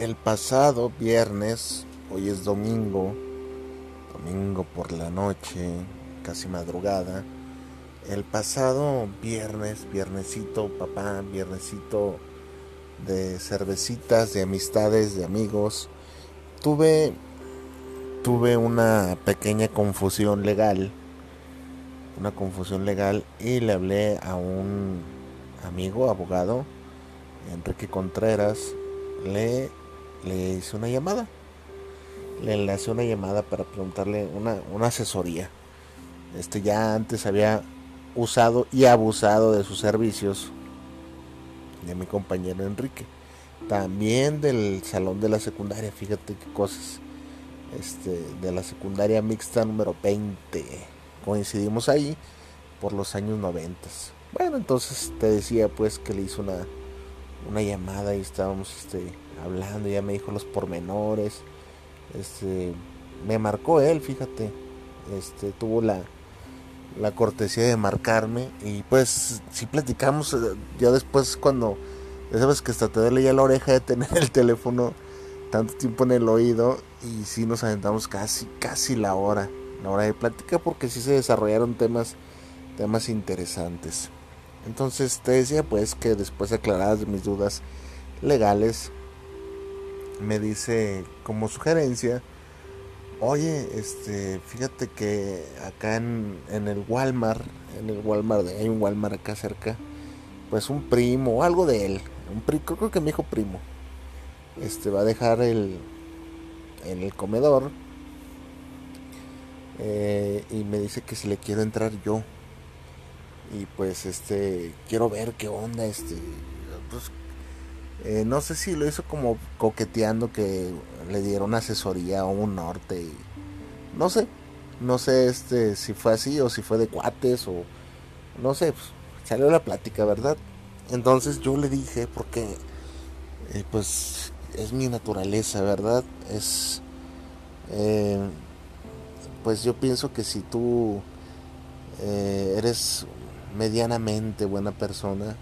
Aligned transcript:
El 0.00 0.16
pasado 0.16 0.90
viernes, 0.98 1.84
hoy 2.10 2.30
es 2.30 2.42
domingo, 2.42 3.14
domingo 4.14 4.64
por 4.64 4.92
la 4.92 5.10
noche, 5.10 5.72
casi 6.22 6.48
madrugada. 6.48 7.22
El 8.08 8.24
pasado 8.24 9.08
viernes, 9.20 9.86
viernesito, 9.92 10.70
papá, 10.78 11.20
viernesito 11.20 12.16
de 13.06 13.38
cervecitas, 13.38 14.32
de 14.32 14.40
amistades, 14.40 15.16
de 15.16 15.26
amigos, 15.26 15.90
tuve 16.62 17.12
tuve 18.24 18.56
una 18.56 19.18
pequeña 19.26 19.68
confusión 19.68 20.46
legal, 20.46 20.90
una 22.18 22.30
confusión 22.30 22.86
legal 22.86 23.22
y 23.38 23.60
le 23.60 23.74
hablé 23.74 24.18
a 24.22 24.34
un 24.34 25.02
amigo, 25.62 26.08
abogado, 26.08 26.64
Enrique 27.52 27.86
Contreras, 27.86 28.74
le 29.24 29.70
le 30.24 30.54
hice 30.54 30.76
una 30.76 30.88
llamada. 30.88 31.26
Le 32.42 32.54
enlacé 32.54 32.90
una 32.90 33.04
llamada 33.04 33.42
para 33.42 33.64
preguntarle 33.64 34.26
una, 34.26 34.56
una 34.72 34.86
asesoría. 34.86 35.50
Este 36.38 36.62
ya 36.62 36.94
antes 36.94 37.26
había 37.26 37.62
usado 38.14 38.66
y 38.72 38.84
abusado 38.86 39.52
de 39.52 39.64
sus 39.64 39.78
servicios 39.80 40.50
de 41.86 41.94
mi 41.94 42.06
compañero 42.06 42.64
Enrique. 42.64 43.04
También 43.68 44.40
del 44.40 44.82
salón 44.84 45.20
de 45.20 45.28
la 45.28 45.38
secundaria, 45.38 45.92
fíjate 45.92 46.34
qué 46.34 46.52
cosas. 46.52 47.00
Este, 47.78 48.20
de 48.40 48.50
la 48.52 48.62
secundaria 48.62 49.22
mixta 49.22 49.64
número 49.64 49.94
20. 50.02 50.64
Coincidimos 51.24 51.88
ahí 51.88 52.16
por 52.80 52.92
los 52.92 53.14
años 53.14 53.38
90. 53.38 53.78
Bueno, 54.32 54.56
entonces 54.56 55.12
te 55.20 55.30
decía 55.30 55.68
pues 55.68 55.98
que 55.98 56.14
le 56.14 56.22
hizo 56.22 56.42
una, 56.42 56.66
una 57.48 57.62
llamada 57.62 58.16
y 58.16 58.20
estábamos 58.20 58.74
este, 58.76 59.12
hablando, 59.44 59.88
ya 59.88 60.02
me 60.02 60.12
dijo 60.12 60.32
los 60.32 60.44
pormenores. 60.44 61.42
Este, 62.18 62.72
me 63.26 63.38
marcó 63.38 63.80
él, 63.80 64.00
fíjate. 64.00 64.50
Este, 65.16 65.52
tuvo 65.52 65.80
la, 65.80 66.02
la 66.98 67.14
cortesía 67.14 67.64
de 67.64 67.76
marcarme 67.76 68.48
y 68.64 68.82
pues 68.84 69.42
si 69.52 69.66
platicamos 69.66 70.34
eh, 70.34 70.38
ya 70.78 70.90
después 70.90 71.36
cuando 71.36 71.76
sabes 72.32 72.62
que 72.62 72.70
hasta 72.70 72.88
te 72.88 73.00
duele 73.00 73.22
ya 73.22 73.32
la 73.32 73.42
oreja 73.42 73.72
de 73.72 73.80
tener 73.80 74.08
el 74.16 74.30
teléfono 74.30 74.92
tanto 75.50 75.74
tiempo 75.74 76.04
en 76.04 76.12
el 76.12 76.28
oído 76.28 76.78
y 77.02 77.24
si 77.24 77.46
nos 77.46 77.64
aventamos 77.64 78.08
casi 78.08 78.46
casi 78.58 78.96
la 78.96 79.14
hora 79.14 79.48
la 79.82 79.90
hora 79.90 80.02
de 80.04 80.14
plática 80.14 80.58
porque 80.58 80.88
sí 80.88 81.00
se 81.00 81.12
desarrollaron 81.12 81.74
temas 81.74 82.16
temas 82.76 83.08
interesantes 83.08 84.10
entonces 84.66 85.20
te 85.20 85.32
decía 85.32 85.62
pues 85.62 85.94
que 85.94 86.14
después 86.14 86.52
aclaradas 86.52 87.06
mis 87.06 87.24
dudas 87.24 87.62
legales 88.20 88.92
me 90.20 90.38
dice 90.38 91.04
como 91.22 91.48
sugerencia, 91.48 92.22
oye, 93.20 93.68
este, 93.74 94.40
fíjate 94.46 94.88
que 94.88 95.44
acá 95.66 95.96
en, 95.96 96.38
el 96.50 96.84
Walmart, 96.88 97.42
en 97.78 97.90
el 97.90 98.00
Walmart, 98.04 98.46
hay 98.48 98.68
un 98.68 98.80
Walmart 98.80 99.14
acá 99.14 99.34
cerca, 99.36 99.76
pues 100.50 100.70
un 100.70 100.82
primo 100.88 101.42
algo 101.42 101.66
de 101.66 101.86
él, 101.86 102.00
un 102.32 102.40
creo 102.40 102.90
que 102.90 103.00
mi 103.00 103.10
hijo 103.10 103.22
primo, 103.22 103.60
este, 104.60 104.90
va 104.90 105.00
a 105.00 105.04
dejar 105.04 105.40
el, 105.42 105.78
en 106.84 107.02
el 107.02 107.14
comedor 107.14 107.70
eh, 109.78 110.44
y 110.50 110.64
me 110.64 110.78
dice 110.78 111.02
que 111.02 111.14
si 111.14 111.28
le 111.28 111.36
quiero 111.36 111.62
entrar 111.62 111.92
yo 112.04 112.22
y 113.58 113.66
pues 113.76 114.06
este 114.06 114.72
quiero 114.88 115.08
ver 115.08 115.32
qué 115.32 115.48
onda 115.48 115.84
este 115.84 116.16
pues 116.90 117.10
eh, 118.04 118.24
no 118.26 118.40
sé 118.40 118.54
si 118.54 118.74
lo 118.76 118.86
hizo 118.86 119.02
como 119.04 119.36
coqueteando 119.58 120.32
que 120.32 120.72
le 121.10 121.20
dieron 121.20 121.54
asesoría 121.54 122.24
o 122.24 122.30
un 122.30 122.54
norte. 122.54 123.06
no 123.96 124.08
sé, 124.08 124.26
no 124.80 124.98
sé 124.98 125.28
este 125.28 125.76
si 125.76 125.92
fue 125.94 126.14
así 126.14 126.40
o 126.40 126.48
si 126.48 126.62
fue 126.62 126.78
de 126.78 126.88
cuates 126.88 127.46
o 127.48 127.64
no 128.42 128.54
sé, 128.54 128.72
pues, 128.72 128.86
salió 129.24 129.50
la 129.50 129.64
plática, 129.64 130.04
¿verdad? 130.04 130.36
Entonces 130.90 131.40
yo 131.40 131.56
le 131.56 131.68
dije, 131.68 132.06
porque 132.06 132.56
eh, 133.54 133.64
pues 133.70 134.32
es 134.54 134.72
mi 134.72 134.88
naturaleza, 134.88 135.60
¿verdad? 135.62 136.04
Es, 136.30 136.82
eh, 137.70 138.18
pues 139.44 139.62
yo 139.62 139.74
pienso 139.74 140.12
que 140.12 140.24
si 140.24 140.40
tú 140.40 141.02
eres 142.02 143.06
medianamente 143.54 144.46
buena 144.46 144.72
persona, 144.72 145.36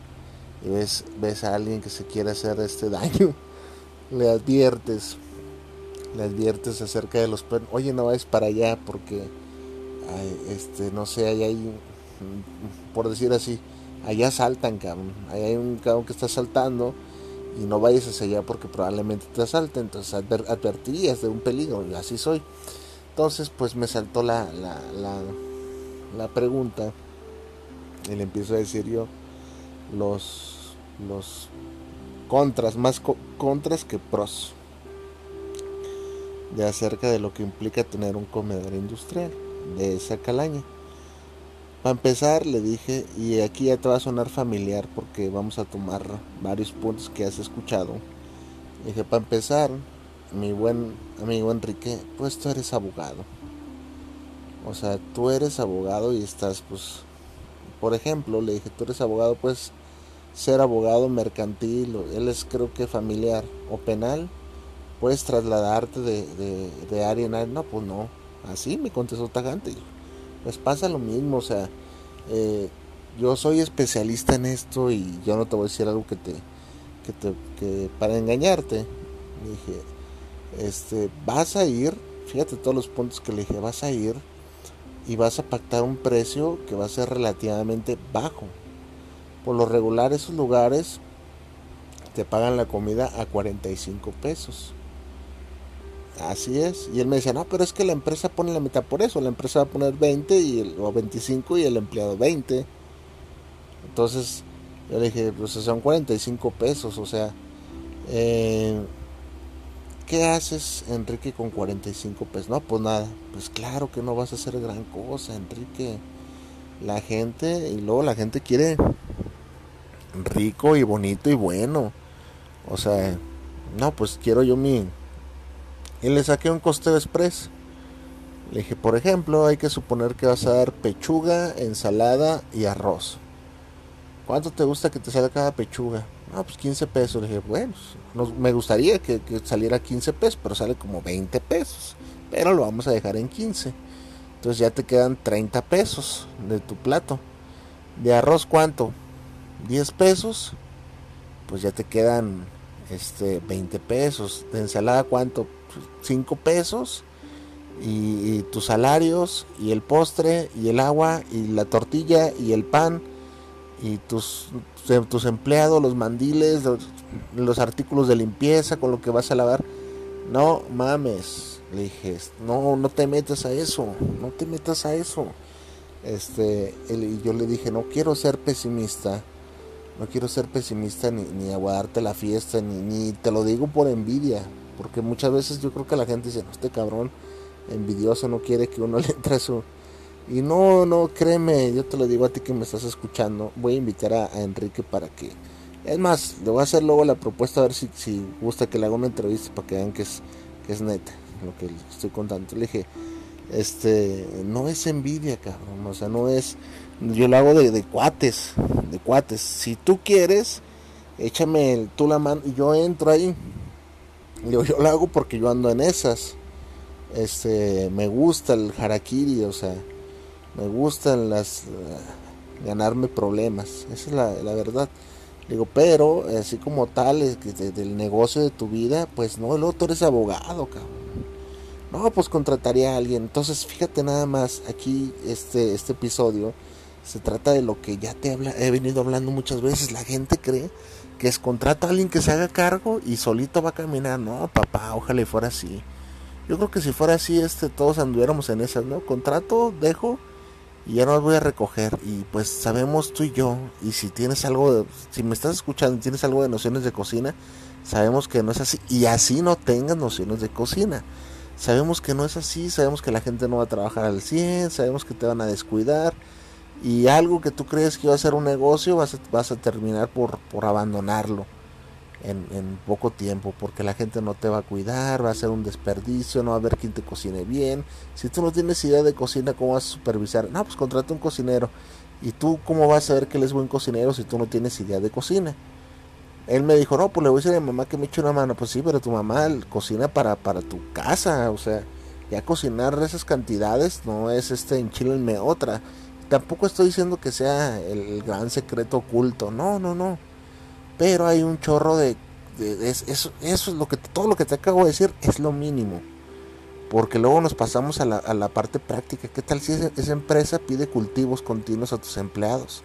y 0.65 0.69
ves, 0.69 1.05
ves 1.21 1.45
a 1.45 1.55
alguien 1.55 1.81
que 1.81 1.91
se 1.91 2.05
quiere 2.05 2.31
hacer 2.31 2.59
este 2.61 2.91
daño, 2.91 3.35
le 4.11 4.31
adviertes, 4.31 5.17
le 6.17 6.25
adviertes 6.25 6.81
acerca 6.81 7.19
de 7.19 7.29
los 7.29 7.43
perros, 7.43 7.69
oye 7.73 7.93
no 7.93 8.07
vayas 8.07 8.25
para 8.25 8.47
allá 8.47 8.79
porque 8.87 9.29
este 10.49 10.91
no 10.91 11.07
sé, 11.07 11.27
hay 11.27 11.43
ahí 11.43 11.75
por 12.95 13.09
decir 13.09 13.33
así, 13.33 13.59
allá 14.07 14.31
saltan 14.31 14.79
cabrón, 14.79 15.13
hay 15.31 15.57
un 15.57 15.77
cabrón 15.77 16.05
que 16.05 16.13
está 16.13 16.29
saltando 16.29 16.95
y 17.61 17.65
no 17.65 17.81
vayas 17.81 18.07
hacia 18.07 18.27
allá 18.27 18.43
porque 18.43 18.69
probablemente 18.69 19.27
te 19.35 19.43
asalten, 19.43 19.85
entonces 19.85 20.15
advertirías 20.15 21.23
de 21.23 21.29
un 21.29 21.41
peligro, 21.41 21.85
así 21.97 22.19
soy. 22.19 22.43
Entonces 23.11 23.51
pues 23.51 23.75
me 23.75 23.87
saltó 23.87 24.23
la, 24.23 24.45
la, 24.53 24.81
la, 24.93 25.21
la 26.17 26.29
pregunta 26.29 26.93
y 28.11 28.15
le 28.15 28.23
empiezo 28.23 28.55
a 28.55 28.59
decir 28.59 28.87
yo, 28.87 29.07
los, 29.97 30.75
los 31.09 31.49
contras, 32.29 32.77
más 32.77 33.01
contras 33.39 33.85
que 33.85 33.99
pros, 33.99 34.53
de 36.57 36.67
acerca 36.67 37.11
de 37.11 37.19
lo 37.19 37.33
que 37.33 37.43
implica 37.43 37.85
tener 37.85 38.17
un 38.17 38.25
comedor 38.25 38.73
industrial 38.73 39.31
de 39.77 39.97
esa 39.97 40.19
calaña. 40.19 40.63
Para 41.83 41.93
empezar, 41.93 42.45
le 42.45 42.61
dije, 42.61 43.07
y 43.17 43.41
aquí 43.41 43.67
ya 43.67 43.77
te 43.77 43.89
va 43.89 43.97
a 43.97 44.01
sonar 44.01 44.29
familiar 44.29 44.89
porque 44.95 45.29
vamos 45.31 45.59
a 45.59 45.65
tomar 45.65 46.03
varios 46.43 46.73
puntos 46.73 47.09
que 47.09 47.25
has 47.25 47.39
escuchado. 47.39 47.95
dije, 48.85 49.05
para 49.05 49.23
empezar, 49.23 49.71
mi 50.33 50.53
buen 50.53 50.95
amigo 51.23 51.53
Enrique, 51.53 51.99
pues 52.17 52.39
tú 52.39 52.49
eres 52.49 52.73
abogado. 52.73 53.25
O 54.67 54.75
sea, 54.75 54.99
tú 55.15 55.31
eres 55.31 55.61
abogado 55.61 56.13
y 56.13 56.23
estás, 56.23 56.63
pues, 56.69 57.01
por 57.81 57.95
ejemplo, 57.95 58.43
le 58.43 58.55
dije, 58.55 58.71
tú 58.77 58.85
eres 58.85 59.01
abogado, 59.01 59.37
pues 59.37 59.73
ser 60.39 60.61
abogado 60.61 61.09
mercantil, 61.09 61.97
él 62.15 62.29
es 62.29 62.47
creo 62.49 62.73
que 62.73 62.87
familiar 62.87 63.45
o 63.73 63.77
penal, 63.77 64.31
puedes 65.01 65.25
trasladarte 65.25 65.99
de, 65.99 66.71
de, 66.89 67.05
área 67.05 67.27
en 67.27 67.35
área. 67.35 67.53
No, 67.53 67.65
pues 67.65 67.85
no, 67.85 68.09
así 68.49 68.79
me 68.79 68.91
contestó 68.91 69.27
tajante. 69.27 69.75
Pues 70.45 70.57
pasa 70.57 70.89
lo 70.89 71.01
mismo, 71.01 71.39
o 71.39 71.43
sea, 71.43 71.69
eh, 72.31 72.69
yo 73.19 73.35
soy 73.35 73.59
especialista 73.59 74.37
en 74.37 74.47
esto 74.47 74.93
y 74.93 75.19
yo 75.27 75.37
no 75.37 75.47
te 75.47 75.57
voy 75.57 75.65
a 75.65 75.71
decir 75.71 75.89
algo 75.89 76.07
que 76.07 76.15
te, 76.15 76.35
que 77.05 77.13
te, 77.13 77.35
que 77.59 77.91
para 77.99 78.17
engañarte. 78.17 78.87
dije, 79.45 79.83
este, 80.65 81.11
vas 81.27 81.57
a 81.57 81.65
ir, 81.65 81.97
fíjate 82.29 82.55
todos 82.55 82.77
los 82.77 82.87
puntos 82.87 83.21
que 83.21 83.33
le 83.33 83.41
dije, 83.41 83.59
vas 83.59 83.83
a 83.83 83.91
ir 83.91 84.15
y 85.09 85.17
vas 85.17 85.41
a 85.41 85.43
pactar 85.43 85.83
un 85.83 85.97
precio 85.97 86.61
que 86.69 86.77
va 86.77 86.85
a 86.85 86.89
ser 86.89 87.09
relativamente 87.11 87.99
bajo 88.13 88.47
por 89.45 89.57
lo 89.57 89.67
regular 89.67 90.13
esos 90.13 90.35
lugares 90.35 91.01
te 92.15 92.25
pagan 92.25 92.57
la 92.57 92.67
comida 92.67 93.13
a 93.19 93.27
45 93.27 94.13
pesos. 94.21 94.73
Así 96.21 96.61
es. 96.61 96.91
Y 96.93 97.01
él 97.01 97.07
me 97.07 97.17
decía, 97.17 97.33
no, 97.33 97.45
pero 97.45 97.63
es 97.63 97.73
que 97.73 97.85
la 97.85 97.93
empresa 97.93 98.29
pone 98.29 98.53
la 98.53 98.61
mitad 98.61 98.83
por 98.83 99.03
eso. 99.03 99.21
La 99.21 99.29
empresa 99.29 99.61
va 99.61 99.67
a 99.67 99.69
poner 99.69 99.95
20 99.95 100.41
y 100.41 100.61
el, 100.61 100.75
o 100.81 100.93
25 100.93 101.59
y 101.59 101.65
el 101.65 101.77
empleado 101.77 102.17
20. 102.17 102.67
Entonces 103.89 104.43
yo 104.91 104.99
le 104.99 105.07
dije, 105.07 105.33
pues 105.33 105.53
son 105.53 105.81
45 105.81 106.51
pesos. 106.51 106.99
O 106.99 107.07
sea, 107.07 107.33
eh, 108.09 108.81
¿qué 110.07 110.25
haces, 110.25 110.85
Enrique, 110.89 111.33
con 111.33 111.51
45 111.51 112.25
pesos? 112.25 112.49
No, 112.49 112.61
pues 112.61 112.83
nada. 112.83 113.07
Pues 113.33 113.49
claro 113.49 113.91
que 113.93 114.03
no 114.03 114.15
vas 114.17 114.33
a 114.33 114.37
hacer 114.37 114.61
gran 114.61 114.85
cosa, 114.85 115.37
Enrique. 115.37 115.99
La 116.85 117.01
gente, 117.01 117.71
y 117.71 117.81
luego 117.81 118.03
la 118.03 118.15
gente 118.15 118.41
quiere 118.41 118.77
rico 120.25 120.77
y 120.77 120.83
bonito 120.83 121.31
y 121.31 121.35
bueno. 121.35 121.93
O 122.69 122.77
sea, 122.77 123.17
no, 123.79 123.93
pues 123.93 124.19
quiero 124.23 124.43
yo 124.43 124.57
mi 124.57 124.87
y 126.01 126.09
le 126.09 126.23
saqué 126.23 126.51
un 126.51 126.61
costeo 126.61 126.97
express. 126.97 127.51
Le 128.53 128.59
dije, 128.59 128.77
por 128.77 128.97
ejemplo, 128.97 129.47
hay 129.47 129.57
que 129.57 129.69
suponer 129.69 130.15
que 130.15 130.27
vas 130.27 130.47
a 130.47 130.55
dar 130.55 130.73
pechuga, 130.73 131.53
ensalada 131.57 132.43
y 132.53 132.65
arroz. 132.65 133.19
¿Cuánto 134.27 134.51
te 134.51 134.65
gusta 134.65 134.91
que 134.91 135.01
te 135.01 135.11
salga 135.11 135.29
cada 135.29 135.53
pechuga? 135.53 136.07
No, 136.33 136.45
pues 136.45 136.57
15 136.57 136.87
pesos. 136.87 137.23
Le 137.23 137.29
dije, 137.29 137.43
bueno, 137.47 137.75
me 138.39 138.53
gustaría 138.53 138.99
que, 139.01 139.21
que, 139.21 139.41
saliera 139.41 139.79
15 139.81 140.13
pesos, 140.13 140.39
pero 140.43 140.55
sale 140.55 140.77
como 140.77 141.03
20 141.03 141.41
pesos. 141.41 141.97
Pero 142.31 142.55
lo 142.55 142.63
vamos 142.63 142.87
a 142.87 142.93
dejar 142.93 143.17
en 143.17 143.29
15. 143.29 143.73
Entonces 144.37 144.59
ya 144.59 144.71
te 144.71 144.85
quedan 144.85 145.19
30 145.21 145.63
pesos 145.63 146.29
de 146.49 146.61
tu 146.61 146.77
plato. 146.77 147.19
De 148.03 148.15
arroz, 148.15 148.47
¿cuánto? 148.47 148.93
10 149.67 149.91
pesos. 149.93 150.53
Pues 151.47 151.63
ya 151.63 151.71
te 151.71 151.85
quedan 151.85 152.45
este 152.91 153.41
20 153.47 153.79
pesos. 153.81 154.45
De 154.53 154.61
ensalada, 154.61 155.05
¿cuánto? 155.05 155.47
5 156.03 156.37
pesos 156.37 157.05
y, 157.81 158.43
tus 158.51 158.67
salarios 158.67 159.47
y 159.61 159.73
el 159.73 159.83
postre 159.83 160.51
y 160.61 160.69
el 160.69 160.81
agua 160.81 161.23
y 161.31 161.49
la 161.49 161.65
tortilla 161.65 162.33
y 162.39 162.53
el 162.53 162.65
pan 162.65 163.03
y 163.83 163.99
tus, 163.99 164.49
tus 165.09 165.25
empleados, 165.25 165.81
los 165.81 165.95
mandiles, 165.95 166.65
los, 167.37 167.59
artículos 167.59 168.09
de 168.09 168.17
limpieza 168.17 168.77
con 168.77 168.91
lo 168.91 169.01
que 169.01 169.11
vas 169.11 169.31
a 169.31 169.35
lavar. 169.35 169.65
No 170.33 170.63
mames, 170.75 171.61
le 171.73 171.83
dije, 171.83 172.19
no, 172.45 172.77
no 172.77 172.89
te 172.89 173.07
metas 173.07 173.47
a 173.47 173.53
eso, 173.53 173.87
no 174.21 174.29
te 174.29 174.47
metas 174.47 174.85
a 174.85 174.95
eso. 174.95 175.27
Este, 176.05 176.75
y 176.91 177.23
yo 177.23 177.33
le 177.33 177.47
dije, 177.47 177.71
no 177.71 177.85
quiero 177.93 178.15
ser 178.15 178.39
pesimista, 178.39 179.23
no 179.99 180.07
quiero 180.07 180.29
ser 180.29 180.47
pesimista 180.47 181.11
ni, 181.11 181.23
ni 181.23 181.53
aguardarte 181.53 182.01
la 182.01 182.15
fiesta, 182.15 182.61
ni, 182.61 182.77
ni 182.77 183.13
te 183.13 183.31
lo 183.31 183.45
digo 183.45 183.67
por 183.67 183.89
envidia, 183.89 184.43
porque 184.77 185.01
muchas 185.03 185.33
veces 185.33 185.61
yo 185.61 185.73
creo 185.73 185.87
que 185.87 185.97
la 185.97 186.07
gente 186.07 186.29
dice, 186.29 186.43
no, 186.43 186.51
este 186.51 186.71
cabrón 186.71 187.11
envidioso 187.71 188.29
no 188.29 188.39
quiere 188.39 188.69
que 188.69 188.81
uno 188.81 188.99
le 189.01 189.07
entre 189.07 189.39
su... 189.39 189.63
Y 190.31 190.43
no, 190.43 190.85
no, 190.85 191.09
créeme, 191.09 191.73
yo 191.73 191.87
te 191.87 191.97
lo 191.97 192.07
digo 192.07 192.27
a 192.27 192.29
ti 192.29 192.41
que 192.41 192.53
me 192.53 192.65
estás 192.65 192.85
escuchando, 192.85 193.51
voy 193.57 193.75
a 193.75 193.77
invitar 193.77 194.13
a, 194.13 194.43
Enrique 194.43 194.83
para 194.83 195.09
que... 195.09 195.31
Es 195.85 195.99
más, 195.99 196.37
le 196.45 196.51
voy 196.51 196.61
a 196.61 196.65
hacer 196.65 196.83
luego 196.83 197.05
la 197.05 197.15
propuesta 197.15 197.61
a 197.61 197.63
ver 197.63 197.73
si, 197.73 197.89
si 197.95 198.23
gusta 198.43 198.69
que 198.69 198.79
le 198.79 198.87
haga 198.87 198.95
una 198.95 199.07
entrevista 199.07 199.55
para 199.55 199.67
que 199.67 199.77
vean 199.77 199.93
que 199.93 200.03
es, 200.03 200.23
que 200.67 200.75
es 200.75 200.83
neta 200.83 201.13
lo 201.43 201.57
que 201.57 201.71
estoy 201.91 202.11
contando. 202.11 202.55
Le 202.55 202.63
dije, 202.63 202.85
este, 203.53 204.27
no 204.45 204.69
es 204.69 204.87
envidia, 204.87 205.39
cabrón, 205.39 205.87
o 205.87 205.95
sea, 205.95 206.09
no 206.09 206.29
es... 206.29 206.57
Yo 207.01 207.29
lo 207.29 207.37
hago 207.37 207.55
de, 207.55 207.83
cuates, 207.85 208.53
de 208.91 208.99
cuates. 208.99 209.41
Si 209.41 209.77
tú 209.77 210.01
quieres, 210.05 210.63
échame 211.19 211.89
tú 211.97 212.09
la 212.09 212.19
mano 212.19 212.43
y 212.45 212.55
yo 212.55 212.75
entro 212.75 213.11
ahí 213.11 213.35
yo, 214.47 214.63
yo 214.65 214.79
lo 214.79 214.89
hago 214.89 215.07
porque 215.09 215.39
yo 215.39 215.51
ando 215.51 215.71
en 215.71 215.81
esas. 215.81 216.35
Este, 217.15 217.91
me 217.91 218.07
gusta 218.07 218.55
el 218.55 218.73
harakiri, 218.77 219.45
o 219.45 219.53
sea, 219.53 219.75
me 220.55 220.69
gustan 220.69 221.31
las 221.31 221.65
uh, 221.67 222.67
ganarme 222.67 223.09
problemas. 223.09 223.87
Esa 223.93 224.11
es 224.11 224.13
la, 224.13 224.33
la, 224.43 224.55
verdad. 224.55 224.89
Digo, 225.49 225.67
pero 225.73 226.25
así 226.39 226.59
como 226.59 226.87
tal, 226.87 227.39
que 227.39 227.53
del 227.53 227.97
negocio 227.97 228.43
de 228.43 228.51
tu 228.51 228.69
vida, 228.69 229.09
pues 229.17 229.39
no, 229.39 229.57
el 229.57 229.65
otro 229.65 229.87
eres 229.87 230.03
abogado, 230.03 230.67
cabrón. 230.67 230.99
No, 231.91 232.11
pues 232.11 232.29
contrataría 232.29 232.93
a 232.93 232.97
alguien. 232.99 233.23
Entonces, 233.23 233.65
fíjate 233.65 234.03
nada 234.03 234.27
más, 234.27 234.63
aquí 234.69 235.13
este, 235.27 235.75
este 235.75 235.93
episodio 235.93 236.53
se 237.09 237.21
trata 237.21 237.53
de 237.53 237.63
lo 237.63 237.81
que 237.81 237.97
ya 237.97 238.13
te 238.13 238.35
habla, 238.35 238.53
he 238.59 238.71
venido 238.71 239.01
hablando 239.01 239.31
muchas 239.31 239.63
veces. 239.63 239.93
La 239.93 240.05
gente 240.05 240.37
cree 240.37 240.71
que 241.19 241.27
es 241.27 241.39
contrata 241.39 241.87
a 241.87 241.91
alguien 241.91 242.11
que 242.11 242.21
se 242.21 242.33
haga 242.33 242.49
cargo 242.49 243.01
y 243.05 243.17
solito 243.17 243.63
va 243.63 243.71
a 243.71 243.75
caminar. 243.75 244.21
No, 244.21 244.51
papá, 244.53 244.95
ojalá 244.95 245.23
y 245.23 245.25
fuera 245.25 245.49
así. 245.49 245.83
Yo 246.51 246.59
creo 246.59 246.71
que 246.71 246.83
si 246.83 246.93
fuera 246.93 247.15
así, 247.15 247.41
este, 247.41 247.71
todos 247.71 247.99
anduviéramos 247.99 248.51
en 248.51 248.61
esas, 248.61 248.85
¿no? 248.85 249.01
Contrato, 249.01 249.73
dejo 249.81 250.19
y 250.85 250.95
ya 250.95 251.07
no 251.07 251.13
las 251.13 251.23
voy 251.23 251.37
a 251.37 251.41
recoger. 251.41 251.99
Y 252.05 252.25
pues 252.31 252.51
sabemos 252.51 253.15
tú 253.15 253.25
y 253.25 253.33
yo, 253.33 253.57
y 253.83 253.93
si 253.93 254.11
tienes 254.11 254.45
algo 254.45 254.75
de, 254.75 254.85
si 255.11 255.23
me 255.23 255.33
estás 255.33 255.55
escuchando 255.55 255.99
tienes 256.01 256.25
algo 256.25 256.43
de 256.43 256.51
nociones 256.51 256.85
de 256.85 256.93
cocina, 256.93 257.35
sabemos 257.85 258.29
que 258.29 258.43
no 258.43 258.53
es 258.53 258.61
así. 258.61 258.79
Y 258.91 259.07
así 259.07 259.41
no 259.41 259.57
tengas 259.57 259.97
nociones 259.97 260.43
de 260.43 260.51
cocina. 260.51 261.05
Sabemos 261.57 262.03
que 262.03 262.13
no 262.13 262.27
es 262.27 262.37
así, 262.37 262.69
sabemos 262.69 263.01
que 263.01 263.13
la 263.13 263.23
gente 263.23 263.49
no 263.49 263.57
va 263.57 263.65
a 263.65 263.67
trabajar 263.67 264.05
al 264.05 264.21
100, 264.21 264.71
sabemos 264.71 265.07
que 265.07 265.15
te 265.15 265.25
van 265.25 265.41
a 265.41 265.47
descuidar 265.47 266.13
y 266.83 267.09
algo 267.09 267.41
que 267.41 267.51
tú 267.51 267.67
crees 267.67 267.99
que 267.99 268.09
va 268.09 268.15
a 268.15 268.19
ser 268.19 268.35
un 268.35 268.45
negocio 268.45 268.97
vas 268.97 269.15
a, 269.15 269.19
vas 269.33 269.51
a 269.51 269.57
terminar 269.57 270.09
por, 270.09 270.39
por 270.39 270.65
abandonarlo 270.65 271.47
en, 272.23 272.79
poco 272.87 273.11
tiempo 273.11 273.55
porque 273.59 273.83
la 273.83 273.95
gente 273.95 274.21
no 274.23 274.35
te 274.35 274.49
va 274.49 274.59
a 274.59 274.63
cuidar, 274.63 275.25
va 275.25 275.31
a 275.31 275.35
ser 275.35 275.51
un 275.51 275.63
desperdicio, 275.63 276.43
no 276.43 276.51
va 276.51 276.57
a 276.57 276.61
haber 276.61 276.77
quien 276.77 276.93
te 276.93 277.03
cocine 277.03 277.45
bien. 277.45 277.85
Si 278.15 278.29
tú 278.29 278.43
no 278.43 278.51
tienes 278.53 278.85
idea 278.85 279.03
de 279.03 279.15
cocina, 279.15 279.53
¿cómo 279.53 279.75
vas 279.75 279.87
a 279.87 279.89
supervisar? 279.89 280.51
No, 280.51 280.65
pues 280.65 280.77
contrata 280.77 281.13
un 281.13 281.21
cocinero. 281.21 281.71
¿Y 282.21 282.33
tú 282.33 282.59
cómo 282.65 282.89
vas 282.89 283.05
a 283.05 283.07
saber 283.09 283.29
que 283.29 283.39
él 283.39 283.45
es 283.45 283.53
buen 283.53 283.69
cocinero 283.69 284.13
si 284.13 284.25
tú 284.25 284.39
no 284.39 284.47
tienes 284.47 284.79
idea 284.81 285.01
de 285.01 285.11
cocina? 285.11 285.55
Él 286.49 286.63
me 286.63 286.75
dijo, 286.75 286.97
no, 286.97 287.11
pues 287.11 287.23
le 287.23 287.31
voy 287.31 287.39
a 287.39 287.41
decir 287.43 287.57
a 287.57 287.61
mi 287.61 287.67
mamá 287.67 287.85
que 287.85 287.99
me 287.99 288.07
eche 288.07 288.21
una 288.21 288.33
mano. 288.33 288.55
Pues 288.55 288.71
sí, 288.71 288.83
pero 288.83 289.01
tu 289.01 289.11
mamá 289.11 289.47
cocina 289.69 290.09
para, 290.09 290.35
para 290.35 290.61
tu 290.63 290.93
casa, 290.93 291.51
o 291.51 291.59
sea, 291.59 291.85
ya 292.31 292.43
cocinar 292.43 292.99
esas 293.03 293.25
cantidades 293.25 294.03
no 294.05 294.31
es 294.31 294.51
este 294.51 294.79
enchilenme 294.79 295.39
otra 295.39 295.81
Tampoco 296.29 296.67
estoy 296.67 296.87
diciendo 296.87 297.19
que 297.19 297.33
sea 297.33 297.81
el 297.81 298.23
gran 298.23 298.51
secreto 298.51 298.99
oculto, 298.99 299.51
no, 299.51 299.79
no, 299.79 299.95
no. 299.95 300.19
Pero 300.99 301.27
hay 301.27 301.43
un 301.43 301.59
chorro 301.59 301.97
de... 301.97 302.17
eso, 302.59 303.33
eso, 303.41 303.71
es 303.71 303.77
lo 303.77 303.87
que 303.87 303.97
todo 303.97 304.29
lo 304.29 304.37
que 304.37 304.45
te 304.45 304.57
acabo 304.57 304.81
de 304.81 304.87
decir 304.87 305.13
es 305.23 305.39
lo 305.39 305.53
mínimo. 305.53 306.03
Porque 306.91 307.19
luego 307.19 307.41
nos 307.41 307.55
pasamos 307.55 308.01
a 308.01 308.05
la, 308.05 308.17
a 308.17 308.35
la 308.35 308.49
parte 308.49 308.79
práctica. 308.79 309.29
¿Qué 309.29 309.43
tal 309.43 309.61
si 309.61 309.73
esa, 309.73 309.91
esa, 309.97 310.13
empresa 310.13 310.59
pide 310.59 310.89
cultivos 310.89 311.41
continuos 311.41 311.93
a 311.93 311.99
tus 311.99 312.17
empleados? 312.17 312.83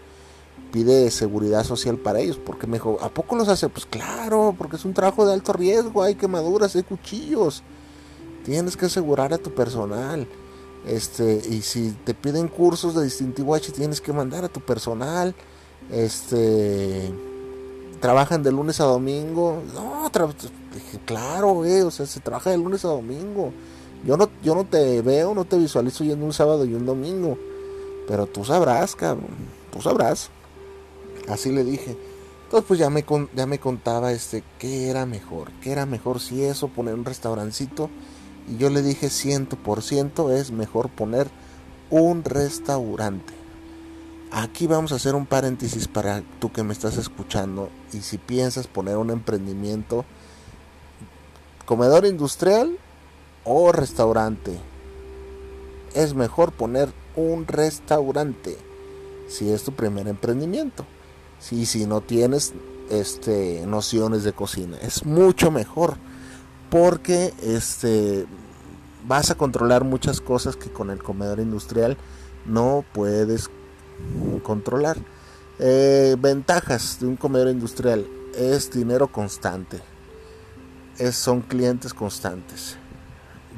Pide 0.72 1.10
seguridad 1.10 1.64
social 1.64 1.98
para 1.98 2.20
ellos. 2.20 2.38
Porque 2.38 2.68
me 2.68 2.78
dijo, 2.78 2.98
¿a 3.02 3.10
poco 3.10 3.36
los 3.36 3.48
hace? 3.48 3.68
Pues 3.68 3.86
claro, 3.86 4.56
porque 4.58 4.76
es 4.76 4.86
un 4.86 4.94
trabajo 4.94 5.26
de 5.26 5.34
alto 5.34 5.54
riesgo. 5.54 6.04
Hay 6.04 6.16
quemaduras, 6.16 6.76
hay 6.76 6.84
cuchillos. 6.84 7.64
Tienes 8.46 8.78
que 8.78 8.86
asegurar 8.86 9.34
a 9.34 9.38
tu 9.38 9.54
personal. 9.54 10.28
Este, 10.86 11.42
y 11.50 11.62
si 11.62 11.92
te 12.04 12.14
piden 12.14 12.48
cursos 12.48 12.94
de 12.96 13.04
distintivo 13.04 13.56
H, 13.56 13.72
tienes 13.72 14.02
que 14.02 14.12
mandar 14.12 14.44
a 14.44 14.50
tu 14.50 14.60
personal. 14.60 15.34
Este, 15.92 17.12
trabajan 18.00 18.44
de 18.44 18.52
lunes 18.52 18.82
a 18.82 18.86
domingo. 18.86 19.62
No, 19.74 20.12
claro, 21.06 21.60
o 21.60 21.92
sea, 21.92 22.06
se 22.06 22.20
trabaja 22.20 22.50
de 22.50 22.58
lunes 22.58 22.84
a 22.84 22.90
domingo. 22.90 23.54
Yo 24.06 24.18
no, 24.18 24.30
yo 24.44 24.56
no 24.56 24.66
te 24.66 25.02
veo, 25.02 25.34
no 25.34 25.46
te 25.46 25.58
visualizo 25.58 26.04
yendo 26.04 26.26
un 26.26 26.34
sábado 26.34 26.66
y 26.66 26.74
un 26.74 26.86
domingo. 26.86 27.38
Pero 28.08 28.26
tú 28.26 28.44
sabrás, 28.44 28.96
cabrón. 28.96 29.32
Tú 29.72 29.82
sabrás. 29.82 30.30
Así 31.30 31.52
le 31.52 31.64
dije. 31.64 31.98
Entonces, 32.44 32.68
pues 32.68 32.80
ya 32.80 32.90
me, 32.90 33.06
ya 33.34 33.46
me 33.46 33.60
contaba 33.60 34.12
este, 34.12 34.44
qué 34.60 34.90
era 34.90 35.06
mejor. 35.06 35.52
¿Qué 35.62 35.72
era 35.72 35.86
mejor 35.86 36.20
si 36.20 36.44
eso, 36.44 36.68
poner 36.68 36.94
un 36.96 37.06
restaurancito 37.06 37.90
y 38.48 38.58
yo 38.58 38.70
le 38.70 38.82
dije, 38.82 39.10
ciento 39.10 39.56
por 39.56 39.82
ciento 39.82 40.32
es 40.32 40.52
mejor 40.52 40.90
poner 40.90 41.30
un 41.90 42.24
restaurante. 42.24 43.34
Aquí 44.32 44.66
vamos 44.66 44.92
a 44.92 44.96
hacer 44.96 45.14
un 45.14 45.28
paréntesis 45.28 45.88
para 45.88 46.24
tú 46.40 46.52
que 46.52 46.64
me 46.64 46.74
estás 46.74 46.98
escuchando 46.98 47.70
y 47.94 48.02
si 48.02 48.18
piensas 48.18 48.68
poner 48.68 48.98
un 48.98 49.12
emprendimiento, 49.12 50.06
comedor 51.66 52.06
industrial 52.06 52.78
o 53.44 53.72
restaurante. 53.72 54.58
Es 55.94 56.16
mejor 56.16 56.52
poner 56.52 56.92
un 57.16 57.46
restaurante 57.46 58.58
si 59.28 59.52
es 59.52 59.64
tu 59.64 59.74
primer 59.74 60.08
emprendimiento. 60.08 60.86
Si, 61.40 61.66
si 61.66 61.86
no 61.86 62.02
tienes 62.02 62.54
este, 62.90 63.66
nociones 63.68 64.24
de 64.24 64.34
cocina, 64.34 64.78
es 64.82 65.06
mucho 65.06 65.52
mejor 65.52 65.98
porque 66.70 67.34
este 67.42 68.26
vas 69.08 69.30
a 69.32 69.36
controlar 69.36 69.84
muchas 69.84 70.22
cosas 70.22 70.56
que 70.56 70.72
con 70.72 70.90
el 70.90 71.04
comedor 71.04 71.40
industrial 71.40 71.98
no 72.46 72.84
puedes 72.94 73.50
controlar. 74.44 74.98
Eh, 75.60 76.16
ventajas 76.20 76.98
de 77.00 77.08
un 77.08 77.16
comedor 77.16 77.50
industrial. 77.50 78.06
es 78.36 78.72
dinero 78.72 79.08
constante. 79.08 79.80
Es, 80.98 81.16
son 81.16 81.42
clientes 81.42 81.94
constantes. 81.94 82.78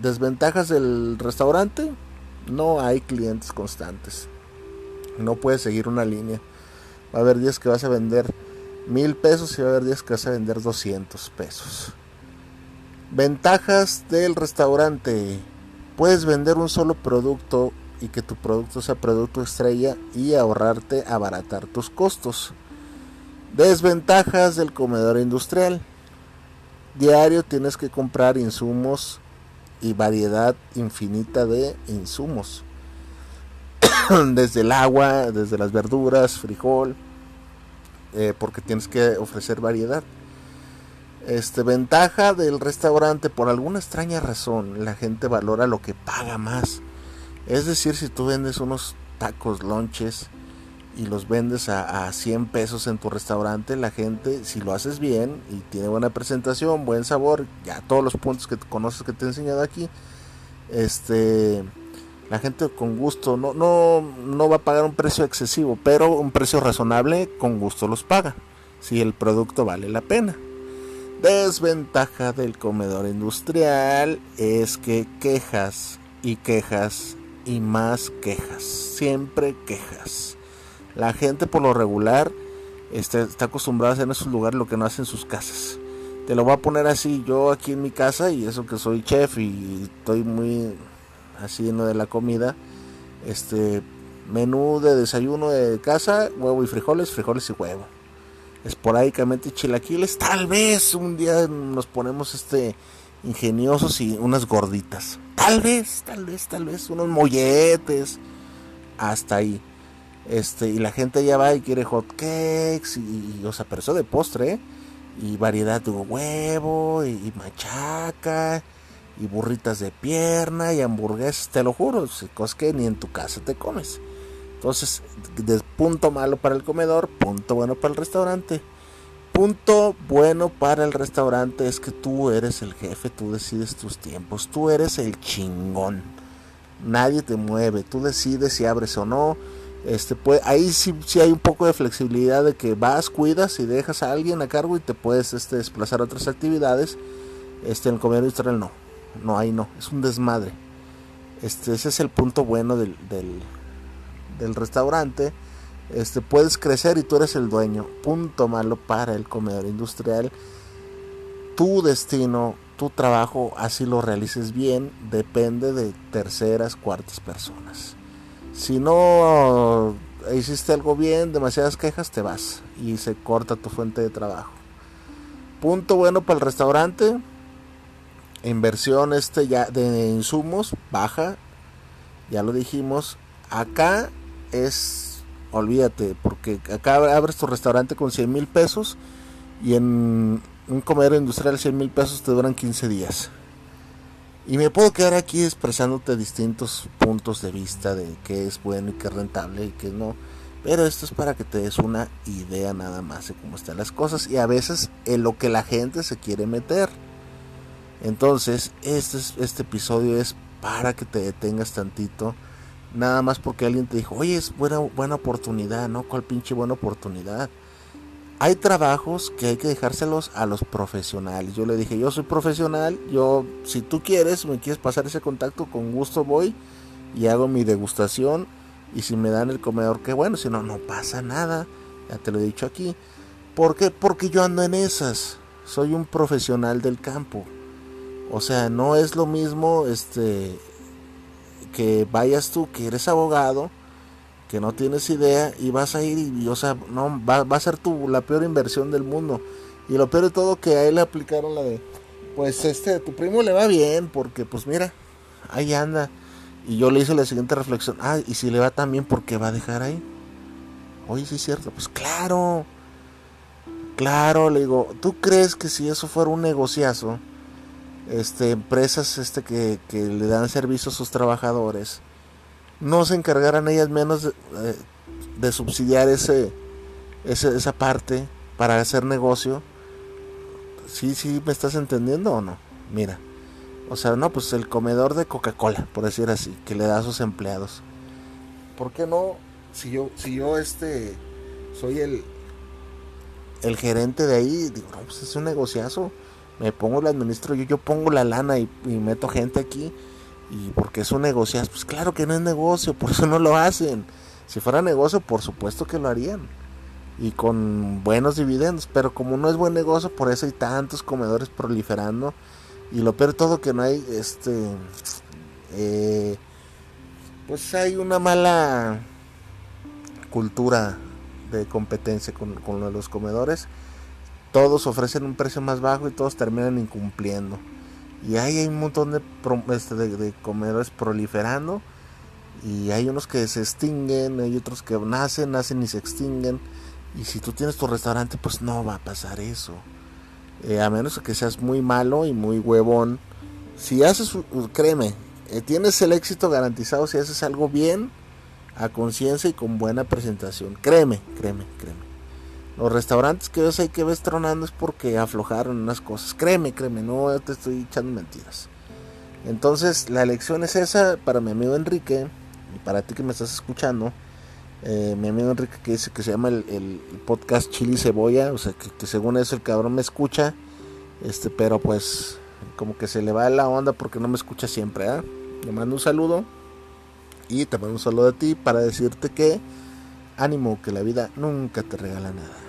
Desventajas 0.02 0.68
del 0.68 1.18
restaurante, 1.18 1.94
no 2.52 2.82
hay 2.82 3.00
clientes 3.00 3.54
constantes. 3.54 4.28
No 5.18 5.36
puedes 5.36 5.62
seguir 5.62 5.88
una 5.88 6.04
línea. 6.04 6.42
Va 7.14 7.20
a 7.20 7.22
haber 7.22 7.40
días 7.40 7.60
que 7.60 7.70
vas 7.70 7.86
a 7.86 7.90
vender 7.90 8.34
mil 8.88 9.16
pesos 9.16 9.58
y 9.58 9.62
va 9.62 9.70
a 9.70 9.72
haber 9.72 9.86
días 9.86 10.04
que 10.04 10.14
vas 10.14 10.28
a 10.28 10.32
vender 10.32 10.62
200 10.62 11.30
pesos. 11.32 11.94
Ventajas 13.12 14.04
del 14.10 14.36
restaurante. 14.36 15.40
Puedes 15.96 16.26
vender 16.26 16.58
un 16.58 16.70
solo 16.70 16.96
producto 16.96 17.72
y 18.02 18.08
que 18.08 18.22
tu 18.22 18.36
producto 18.36 18.82
sea 18.82 18.96
producto 18.96 19.42
estrella 19.42 19.96
y 20.14 20.34
ahorrarte, 20.34 21.06
abaratar 21.08 21.66
tus 21.68 21.90
costos. 21.90 22.54
Desventajas 23.56 24.56
del 24.56 24.74
comedor 24.74 25.18
industrial. 25.18 25.82
Diario 26.96 27.44
tienes 27.44 27.78
que 27.78 27.90
comprar 27.90 28.38
insumos 28.38 29.20
y 29.82 29.94
variedad 29.94 30.56
infinita 30.76 31.46
de 31.46 31.76
insumos. 31.88 32.64
desde 34.34 34.62
el 34.62 34.72
agua, 34.72 35.32
desde 35.32 35.58
las 35.58 35.72
verduras, 35.72 36.38
frijol, 36.40 36.96
eh, 38.14 38.34
porque 38.38 38.62
tienes 38.62 38.88
que 38.88 39.18
ofrecer 39.18 39.62
variedad. 39.62 40.04
Este, 41.28 41.64
ventaja 41.64 42.34
del 42.36 42.60
restaurante, 42.60 43.32
por 43.32 43.50
alguna 43.50 43.80
extraña 43.80 44.20
razón, 44.20 44.86
la 44.86 44.94
gente 44.94 45.28
valora 45.28 45.66
lo 45.66 45.82
que 45.82 45.96
paga 45.96 46.38
más. 46.38 46.82
Es 47.48 47.66
decir, 47.66 47.96
si 47.96 48.10
tú 48.10 48.28
vendes 48.28 48.60
unos 48.60 48.96
tacos, 49.18 49.64
lonches 49.64 50.28
y 50.96 51.08
los 51.08 51.28
vendes 51.28 51.68
a, 51.68 52.08
a 52.08 52.14
100 52.14 52.46
pesos 52.48 52.86
en 52.86 53.00
tu 53.00 53.10
restaurante, 53.10 53.76
la 53.76 53.90
gente, 53.90 54.46
si 54.46 54.62
lo 54.62 54.74
haces 54.74 55.00
bien 55.00 55.42
y 55.50 55.62
tiene 55.72 55.88
buena 55.88 56.12
presentación, 56.12 56.86
buen 56.86 57.04
sabor, 57.04 57.48
ya 57.66 57.82
todos 57.82 58.04
los 58.04 58.14
puntos 58.18 58.46
que 58.46 58.58
conoces 58.58 59.02
que 59.02 59.12
te 59.12 59.26
he 59.26 59.28
enseñado 59.30 59.64
aquí, 59.64 59.90
este, 60.72 61.64
la 62.30 62.38
gente 62.38 62.70
con 62.70 62.98
gusto 62.98 63.36
no, 63.36 63.56
no, 63.56 64.02
no 64.02 64.48
va 64.48 64.58
a 64.58 64.60
pagar 64.60 64.84
un 64.84 64.94
precio 64.94 65.24
excesivo, 65.24 65.78
pero 65.84 66.12
un 66.12 66.30
precio 66.30 66.60
razonable 66.60 67.32
con 67.40 67.60
gusto 67.60 67.88
los 67.88 68.04
paga, 68.04 68.36
si 68.80 69.02
el 69.02 69.14
producto 69.14 69.66
vale 69.66 69.90
la 69.90 70.02
pena. 70.02 70.36
Desventaja 71.22 72.34
del 72.34 72.58
comedor 72.58 73.08
industrial 73.08 74.20
es 74.38 74.78
que 74.78 75.08
quejas 75.22 76.00
y 76.22 76.36
quejas 76.36 77.16
y 77.46 77.62
más 77.62 78.12
quejas, 78.22 78.64
siempre 78.64 79.56
quejas. 79.66 80.38
La 80.94 81.14
gente 81.14 81.48
por 81.48 81.62
lo 81.62 81.74
regular 81.74 82.32
está, 82.92 83.22
está 83.22 83.46
acostumbrada 83.46 83.92
a 83.92 83.94
hacer 83.94 84.04
en 84.04 84.12
esos 84.12 84.28
lugares 84.28 84.58
lo 84.58 84.68
que 84.68 84.78
no 84.78 84.86
hace 84.86 85.04
en 85.04 85.06
sus 85.06 85.26
casas. 85.26 85.80
Te 86.28 86.36
lo 86.36 86.44
voy 86.44 86.54
a 86.54 86.58
poner 86.58 86.86
así, 86.86 87.24
yo 87.26 87.52
aquí 87.52 87.72
en 87.72 87.82
mi 87.82 87.92
casa 87.92 88.32
y 88.32 88.46
eso 88.46 88.66
que 88.66 88.78
soy 88.78 89.02
chef 89.02 89.38
y 89.38 89.84
estoy 89.84 90.24
muy 90.24 90.76
así 91.42 91.72
de 91.72 91.94
la 91.94 92.08
comida. 92.08 92.56
Este 93.26 93.82
menú 94.32 94.80
de 94.82 94.96
desayuno 94.96 95.50
de 95.50 95.80
casa, 95.80 96.30
huevo 96.38 96.64
y 96.64 96.68
frijoles, 96.68 97.12
frijoles 97.12 97.50
y 97.50 97.54
huevo. 97.54 97.95
Esporádicamente 98.66 99.52
chilaquiles, 99.52 100.18
tal 100.18 100.48
vez 100.48 100.96
un 100.96 101.16
día 101.16 101.48
nos 101.48 101.86
ponemos 101.86 102.34
este 102.34 102.76
ingeniosos 103.24 104.02
y 104.02 104.18
unas 104.18 104.46
gorditas. 104.46 105.20
Tal 105.36 105.62
vez, 105.62 106.04
tal 106.06 106.26
vez, 106.26 106.48
tal 106.48 106.66
vez 106.66 106.90
unos 106.90 107.08
molletes. 107.08 108.20
Hasta 108.98 109.38
ahí. 109.38 109.62
Este, 110.28 110.70
y 110.70 110.80
la 110.80 110.92
gente 110.92 111.24
ya 111.24 111.38
va 111.38 111.54
y 111.54 111.62
quiere 111.62 111.84
hot 111.84 112.08
cakes 112.08 112.98
y, 112.98 113.44
o 113.46 113.52
sea, 113.52 113.66
pero 113.70 113.82
eso 113.82 113.94
de 113.94 114.04
postre, 114.04 114.54
¿eh? 114.54 114.60
y 115.22 115.38
variedad 115.38 115.82
de 115.82 115.92
huevo 115.92 117.06
y, 117.06 117.32
machaca 117.36 118.64
y 119.20 119.28
burritas 119.28 119.80
de 119.80 119.92
pierna 119.92 120.74
y 120.74 120.82
hamburguesas, 120.82 121.50
te 121.50 121.64
lo 121.64 121.74
juro, 121.74 122.08
cosas 122.34 122.56
que 122.56 122.74
ni 122.74 122.86
en 122.86 122.96
tu 122.96 123.12
casa 123.12 123.40
te 123.42 123.56
comes. 123.56 124.02
Entonces, 124.66 125.04
de 125.38 125.62
punto 125.78 126.10
malo 126.10 126.38
para 126.38 126.56
el 126.56 126.64
comedor, 126.64 127.08
punto 127.08 127.54
bueno 127.54 127.76
para 127.76 127.92
el 127.92 127.98
restaurante. 127.98 128.62
Punto 129.32 129.96
bueno 130.10 130.50
para 130.50 130.84
el 130.84 130.92
restaurante 130.92 131.68
es 131.68 131.80
que 131.80 131.92
tú 131.92 132.32
eres 132.32 132.64
el 132.64 132.74
jefe, 132.74 133.12
tú 133.12 133.32
decides 133.32 133.76
tus 133.76 134.00
tiempos, 134.00 134.48
tú 134.48 134.72
eres 134.72 134.98
el 134.98 135.20
chingón. 135.20 136.02
Nadie 136.84 137.22
te 137.22 137.36
mueve, 137.36 137.84
tú 137.84 138.02
decides 138.02 138.54
si 138.54 138.66
abres 138.66 138.98
o 138.98 139.06
no. 139.06 139.38
Este, 139.86 140.16
pues, 140.16 140.42
ahí 140.44 140.72
sí, 140.72 140.96
sí, 141.06 141.20
hay 141.20 141.32
un 141.32 141.38
poco 141.38 141.68
de 141.68 141.74
flexibilidad 141.74 142.44
de 142.44 142.56
que 142.56 142.74
vas, 142.74 143.12
cuidas 143.12 143.60
y 143.60 143.68
dejas 143.68 144.02
a 144.02 144.12
alguien 144.12 144.42
a 144.42 144.48
cargo 144.48 144.78
y 144.78 144.80
te 144.80 144.96
puedes 144.96 145.36
este, 145.36 145.58
desplazar 145.58 146.02
a 146.02 146.06
otras 146.06 146.28
actividades. 146.28 146.98
Este, 147.64 147.90
en 147.90 147.96
el 147.96 148.02
comedor 148.02 148.24
industrial 148.24 148.58
no 148.58 148.72
no, 149.24 149.38
ahí 149.38 149.52
no, 149.52 149.68
es 149.78 149.92
un 149.92 150.02
desmadre. 150.02 150.52
Este, 151.42 151.74
ese 151.74 151.90
es 151.90 152.00
el 152.00 152.10
punto 152.10 152.44
bueno 152.44 152.78
del, 152.78 152.96
del, 153.10 153.42
restaurante. 154.56 155.34
Este, 155.90 156.22
puedes 156.22 156.58
crecer 156.58 156.98
y 156.98 157.04
tú 157.04 157.18
eres 157.18 157.36
el 157.36 157.50
dueño. 157.50 157.88
Punto 158.04 158.48
malo 158.48 158.76
para 158.76 159.14
el 159.16 159.28
comedor 159.28 159.66
industrial. 159.66 160.32
Tu 161.56 161.82
destino, 161.82 162.56
tu 162.78 162.90
trabajo, 162.90 163.54
así 163.58 163.86
lo 163.86 164.02
realices 164.02 164.52
bien, 164.52 164.92
depende 165.10 165.72
de 165.72 165.94
terceras, 166.12 166.76
cuartas 166.76 167.20
personas. 167.20 167.96
Si 168.54 168.80
no 168.80 169.96
hiciste 170.34 170.74
algo 170.74 170.96
bien, 170.96 171.34
demasiadas 171.34 171.78
quejas, 171.78 172.12
te 172.12 172.22
vas 172.22 172.62
y 172.82 172.98
se 172.98 173.16
corta 173.16 173.56
tu 173.56 173.70
fuente 173.70 174.02
de 174.02 174.10
trabajo. 174.10 174.52
Punto 175.62 175.96
bueno 175.96 176.22
para 176.22 176.40
el 176.40 176.46
restaurante, 176.46 177.18
inversión 178.44 179.14
este 179.14 179.48
ya 179.48 179.66
de 179.66 180.10
insumos 180.10 180.76
baja, 180.92 181.38
ya 182.30 182.44
lo 182.44 182.52
dijimos. 182.52 183.18
Acá 183.50 184.10
es, 184.64 185.24
olvídate, 185.52 186.16
porque 186.22 186.60
acá 186.72 186.96
abres 187.16 187.36
tu 187.36 187.48
restaurante 187.48 187.96
con 187.96 188.12
100 188.12 188.32
mil 188.32 188.48
pesos 188.48 188.98
y 189.64 189.76
en 189.76 190.42
un 190.68 190.82
comedor 190.82 191.16
industrial 191.16 191.60
100 191.60 191.78
mil 191.78 191.90
pesos 191.90 192.22
te 192.22 192.32
duran 192.32 192.54
15 192.54 192.88
días. 192.88 193.30
Y 194.48 194.58
me 194.58 194.70
puedo 194.70 194.94
quedar 194.94 195.16
aquí 195.16 195.44
expresándote 195.44 196.16
distintos 196.16 196.88
puntos 197.00 197.42
de 197.42 197.52
vista 197.52 197.96
de 197.96 198.16
qué 198.24 198.46
es 198.46 198.62
bueno 198.62 198.92
y 198.92 198.94
qué 198.94 199.08
es 199.08 199.14
rentable 199.14 199.66
y 199.66 199.72
qué 199.72 199.90
no. 199.90 200.16
Pero 200.64 200.86
esto 200.86 201.06
es 201.06 201.12
para 201.12 201.36
que 201.36 201.44
te 201.44 201.60
des 201.60 201.80
una 201.80 202.10
idea 202.26 202.74
nada 202.74 203.02
más 203.02 203.28
de 203.28 203.34
cómo 203.36 203.56
están 203.56 203.78
las 203.78 203.92
cosas 203.92 204.28
y 204.28 204.38
a 204.38 204.46
veces 204.46 204.90
en 205.06 205.24
lo 205.24 205.38
que 205.38 205.50
la 205.50 205.64
gente 205.64 206.04
se 206.04 206.18
quiere 206.18 206.46
meter. 206.46 206.90
Entonces, 208.04 208.72
este, 208.84 209.18
este 209.18 209.64
episodio 209.64 210.20
es 210.20 210.36
para 210.62 210.96
que 210.96 211.06
te 211.06 211.20
detengas 211.20 211.72
tantito. 211.72 212.36
Nada 212.96 213.22
más 213.22 213.40
porque 213.40 213.66
alguien 213.66 213.88
te 213.88 213.98
dijo, 213.98 214.16
oye, 214.16 214.38
es 214.38 214.56
buena, 214.56 214.80
buena 214.80 215.16
oportunidad, 215.16 215.90
¿no? 215.90 216.04
¿Cuál 216.04 216.24
pinche 216.24 216.54
buena 216.54 216.74
oportunidad? 216.74 217.50
Hay 218.40 218.56
trabajos 218.56 219.34
que 219.38 219.48
hay 219.48 219.58
que 219.58 219.68
dejárselos 219.68 220.32
a 220.34 220.46
los 220.46 220.64
profesionales. 220.64 221.56
Yo 221.56 221.66
le 221.66 221.76
dije, 221.76 222.00
yo 222.00 222.10
soy 222.10 222.24
profesional, 222.24 222.98
yo, 223.12 223.46
si 223.66 223.82
tú 223.82 224.02
quieres, 224.02 224.46
me 224.46 224.60
quieres 224.60 224.78
pasar 224.82 225.06
ese 225.06 225.20
contacto, 225.20 225.66
con 225.66 225.92
gusto 225.92 226.24
voy 226.24 226.56
y 227.16 227.28
hago 227.28 227.50
mi 227.50 227.66
degustación. 227.66 228.48
Y 228.94 229.02
si 229.02 229.18
me 229.18 229.30
dan 229.30 229.50
el 229.50 229.60
comedor, 229.60 230.00
qué 230.00 230.14
bueno, 230.14 230.38
si 230.38 230.50
no, 230.50 230.64
no 230.64 230.78
pasa 230.78 231.22
nada. 231.22 231.68
Ya 232.10 232.18
te 232.18 232.32
lo 232.32 232.40
he 232.40 232.44
dicho 232.44 232.66
aquí. 232.66 232.96
¿Por 233.56 233.76
qué? 233.76 233.92
Porque 233.92 234.30
yo 234.30 234.44
ando 234.44 234.64
en 234.64 234.74
esas. 234.74 235.38
Soy 235.66 235.94
un 235.94 236.06
profesional 236.06 236.82
del 236.82 237.00
campo. 237.02 237.44
O 238.32 238.40
sea, 238.40 238.70
no 238.70 238.96
es 238.96 239.16
lo 239.16 239.26
mismo 239.26 239.86
este 239.86 240.58
que 241.76 242.08
vayas 242.10 242.52
tú 242.52 242.70
que 242.72 242.88
eres 242.88 243.10
abogado, 243.10 243.70
que 244.50 244.62
no 244.62 244.72
tienes 244.72 245.10
idea 245.10 245.54
y 245.60 245.72
vas 245.72 245.94
a 245.94 246.04
ir 246.04 246.18
y, 246.18 246.48
o 246.48 246.56
sea, 246.56 246.78
no 246.90 247.22
va, 247.28 247.44
va, 247.44 247.58
a 247.58 247.60
ser 247.60 247.78
tu 247.78 248.08
la 248.08 248.22
peor 248.22 248.44
inversión 248.44 248.92
del 248.92 249.04
mundo. 249.04 249.42
Y 249.90 249.98
lo 249.98 250.10
peor 250.10 250.24
de 250.24 250.30
todo 250.30 250.56
que 250.56 250.76
a 250.76 250.86
él 250.86 250.96
le 250.96 251.02
aplicaron 251.02 251.54
la 251.54 251.62
de 251.62 251.82
pues 252.36 252.66
este 252.66 253.00
tu 253.00 253.14
primo 253.14 253.42
le 253.44 253.52
va 253.52 253.68
bien 253.68 254.08
porque 254.08 254.46
pues 254.46 254.68
mira, 254.68 254.94
ahí 255.50 255.74
anda. 255.74 256.10
Y 256.66 256.78
yo 256.78 256.90
le 256.92 257.02
hice 257.02 257.14
la 257.14 257.26
siguiente 257.26 257.56
reflexión, 257.56 257.98
ah, 258.00 258.20
y 258.26 258.34
si 258.34 258.50
le 258.50 258.58
va 258.58 258.72
tan 258.72 258.92
bien, 258.92 259.04
¿por 259.04 259.24
qué 259.24 259.38
va 259.38 259.50
a 259.50 259.52
dejar 259.52 259.84
ahí? 259.84 260.02
Oye, 261.08 261.26
sí 261.26 261.36
es 261.36 261.44
cierto, 261.44 261.72
pues 261.72 261.90
claro. 261.90 262.66
Claro, 263.98 264.50
le 264.50 264.62
digo, 264.62 264.94
¿tú 265.02 265.14
crees 265.20 265.56
que 265.56 265.70
si 265.70 265.88
eso 265.88 266.08
fuera 266.08 266.30
un 266.30 266.42
negociazo? 266.42 267.20
Este, 268.10 268.52
empresas 268.52 269.18
este, 269.18 269.44
que, 269.44 269.80
le 269.92 270.28
dan 270.28 270.50
servicio 270.50 270.92
a 270.92 270.96
sus 270.96 271.10
trabajadores 271.10 272.02
no 272.80 273.06
se 273.06 273.16
encargaran 273.16 273.68
ellas 273.68 273.90
menos 273.90 274.24
de, 274.24 274.32
eh, 275.42 275.52
subsidiar 275.52 276.10
ese, 276.10 276.52
esa 277.24 277.72
parte 277.72 278.28
para 278.58 278.80
hacer 278.80 279.06
negocio. 279.06 279.62
Sí, 280.88 281.16
sí, 281.16 281.42
¿me 281.46 281.52
estás 281.52 281.76
entendiendo 281.76 282.34
o 282.34 282.42
no? 282.42 282.58
Mira, 282.94 283.18
o 283.90 283.96
sea, 283.96 284.16
no, 284.16 284.30
pues 284.32 284.52
el 284.54 284.68
comedor 284.68 285.14
de 285.14 285.26
Coca-Cola, 285.26 285.88
por 285.94 286.04
decir 286.04 286.30
así, 286.30 286.56
que 286.66 286.76
le 286.76 286.86
da 286.86 287.00
a 287.00 287.04
sus 287.04 287.22
empleados. 287.22 287.82
¿Por 288.78 288.92
qué 288.92 289.08
no? 289.08 289.38
Si 289.74 289.92
yo, 289.92 290.10
si 290.16 290.36
yo 290.36 290.58
este, 290.58 291.16
soy 291.80 292.00
el, 292.00 292.24
el 293.62 293.78
gerente 293.78 294.26
de 294.26 294.36
ahí, 294.36 294.70
digo, 294.70 294.88
no, 294.92 295.00
pues 295.00 295.24
es 295.24 295.36
un 295.36 295.44
negociazo. 295.44 296.12
Me 296.60 296.72
pongo 296.72 297.00
el 297.02 297.08
administro 297.08 297.56
yo, 297.56 297.64
yo 297.64 297.78
pongo 297.78 298.12
la 298.12 298.24
lana 298.24 298.60
y, 298.60 298.70
meto 298.86 299.28
gente 299.28 299.60
aquí. 299.60 299.94
Y 300.52 300.70
porque 300.70 301.02
es 301.02 301.12
un 301.12 301.24
negociazo, 301.24 301.72
pues 301.72 301.86
claro 301.86 302.14
que 302.14 302.28
no 302.28 302.36
es 302.36 302.42
negocio, 302.42 302.94
por 302.94 303.12
eso 303.12 303.26
no 303.26 303.40
lo 303.40 303.58
hacen. 303.58 304.06
Si 304.48 304.60
fuera 304.60 304.82
negocio, 304.82 305.20
por 305.20 305.42
supuesto 305.42 305.86
que 305.86 306.00
lo 306.00 306.08
harían. 306.08 306.48
Y 307.18 307.32
con 307.32 308.04
buenos 308.04 308.36
dividendos. 308.36 308.88
Pero 308.92 309.14
como 309.14 309.38
no 309.38 309.50
es 309.50 309.56
buen 309.56 309.74
negocio, 309.74 310.16
por 310.16 310.32
eso 310.32 310.46
hay 310.46 310.52
tantos 310.52 311.04
comedores 311.04 311.50
proliferando. 311.50 312.34
Y 312.92 313.00
lo 313.02 313.14
peor 313.18 313.32
de 313.32 313.38
todo 313.38 313.60
que 313.60 313.74
no 313.74 313.82
hay, 313.82 314.06
este, 314.12 314.52
eh, 315.74 316.38
pues 317.48 317.74
hay 317.74 317.96
una 317.96 318.20
mala 318.20 319.00
cultura 320.30 320.98
de 321.52 321.66
competencia 321.66 322.34
con, 322.34 322.54
con 322.56 322.94
los 322.94 323.10
comedores. 323.10 323.68
Todos 324.56 324.88
ofrecen 324.88 325.26
un 325.26 325.36
precio 325.36 325.60
más 325.60 325.82
bajo 325.82 326.08
y 326.08 326.12
todos 326.12 326.38
terminan 326.38 326.80
incumpliendo. 326.80 327.60
Y 328.26 328.38
ahí 328.38 328.60
hay 328.60 328.68
un 328.68 328.80
montón 328.80 329.12
de, 329.12 329.22
este, 329.76 329.96
de, 329.96 330.16
de 330.16 330.32
comedores 330.32 330.92
proliferando 330.92 331.82
y 332.64 332.92
hay 332.92 333.10
unos 333.10 333.28
que 333.28 333.46
se 333.50 333.60
extinguen, 333.60 334.40
hay 334.40 334.56
otros 334.56 334.82
que 334.82 334.98
nacen, 334.98 335.52
nacen 335.52 335.84
y 335.84 335.88
se 335.88 335.98
extinguen. 335.98 336.62
Y 337.20 337.26
si 337.26 337.42
tú 337.42 337.52
tienes 337.52 337.76
tu 337.76 337.86
restaurante, 337.86 338.38
pues 338.38 338.62
no 338.62 338.86
va 338.86 338.96
a 338.96 339.00
pasar 339.00 339.42
eso. 339.42 339.74
Eh, 340.64 340.80
a 340.80 340.90
menos 340.90 341.20
que 341.20 341.36
seas 341.36 341.60
muy 341.60 341.82
malo 341.82 342.26
y 342.26 342.32
muy 342.32 342.60
huevón. 342.60 343.20
Si 343.76 344.06
haces, 344.06 344.38
créeme, 344.72 345.14
eh, 345.50 345.60
tienes 345.60 346.02
el 346.02 346.14
éxito 346.14 346.50
garantizado 346.50 347.08
si 347.08 347.18
haces 347.18 347.44
algo 347.44 347.68
bien, 347.68 348.10
a 348.78 348.88
conciencia 348.88 349.50
y 349.50 349.54
con 349.54 349.80
buena 349.80 350.06
presentación. 350.06 350.78
Créeme, 350.82 351.20
créeme, 351.42 351.66
créeme. 351.78 352.05
Los 352.78 352.92
restaurantes 352.92 353.50
que 353.50 353.62
ves 353.62 353.80
ahí 353.80 353.88
que 353.88 354.04
ves 354.04 354.22
tronando 354.22 354.66
es 354.66 354.72
porque 354.72 355.18
aflojaron 355.18 355.78
unas 355.78 356.02
cosas. 356.02 356.34
Créeme, 356.34 356.74
créeme, 356.74 357.02
no 357.02 357.40
te 357.40 357.54
estoy 357.54 357.86
echando 357.90 358.12
mentiras. 358.12 358.68
Entonces, 359.46 360.10
la 360.10 360.24
elección 360.24 360.64
es 360.64 360.76
esa 360.76 361.18
para 361.24 361.40
mi 361.40 361.52
amigo 361.52 361.76
Enrique 361.76 362.28
y 362.76 362.80
para 362.80 363.02
ti 363.02 363.14
que 363.14 363.24
me 363.24 363.32
estás 363.32 363.54
escuchando. 363.54 364.12
Eh, 364.84 365.16
mi 365.18 365.30
amigo 365.30 365.52
Enrique 365.52 365.78
que 365.84 365.92
dice 365.92 366.12
que 366.12 366.22
se 366.22 366.32
llama 366.32 366.50
el, 366.50 367.02
podcast 367.26 367.70
Chili 367.72 367.98
Cebolla, 367.98 368.52
o 368.52 368.58
sea 368.58 368.74
que, 368.74 369.08
según 369.08 369.38
eso 369.38 369.56
el 369.56 369.62
cabrón 369.62 369.96
me 369.96 370.02
escucha, 370.02 370.54
este, 371.24 371.50
pero 371.50 371.80
pues 371.80 372.40
como 372.76 372.98
que 372.98 373.08
se 373.08 373.22
le 373.22 373.32
va 373.32 373.50
la 373.50 373.70
onda 373.70 373.94
porque 373.94 374.20
no 374.20 374.28
me 374.28 374.36
escucha 374.36 374.68
siempre, 374.68 375.08
¿eh? 375.08 375.22
Le 375.64 375.72
mando 375.72 375.96
un 375.96 376.02
saludo 376.02 376.44
y 377.48 377.66
te 377.66 377.78
mando 377.78 377.94
un 377.94 378.00
saludo 378.00 378.30
a 378.30 378.34
ti 378.34 378.54
para 378.54 378.80
decirte 378.80 379.30
que 379.30 379.60
ánimo, 380.38 380.80
que 380.84 380.92
la 380.92 381.02
vida 381.02 381.30
nunca 381.36 381.82
te 381.82 381.98
regala 381.98 382.32
nada. 382.32 382.65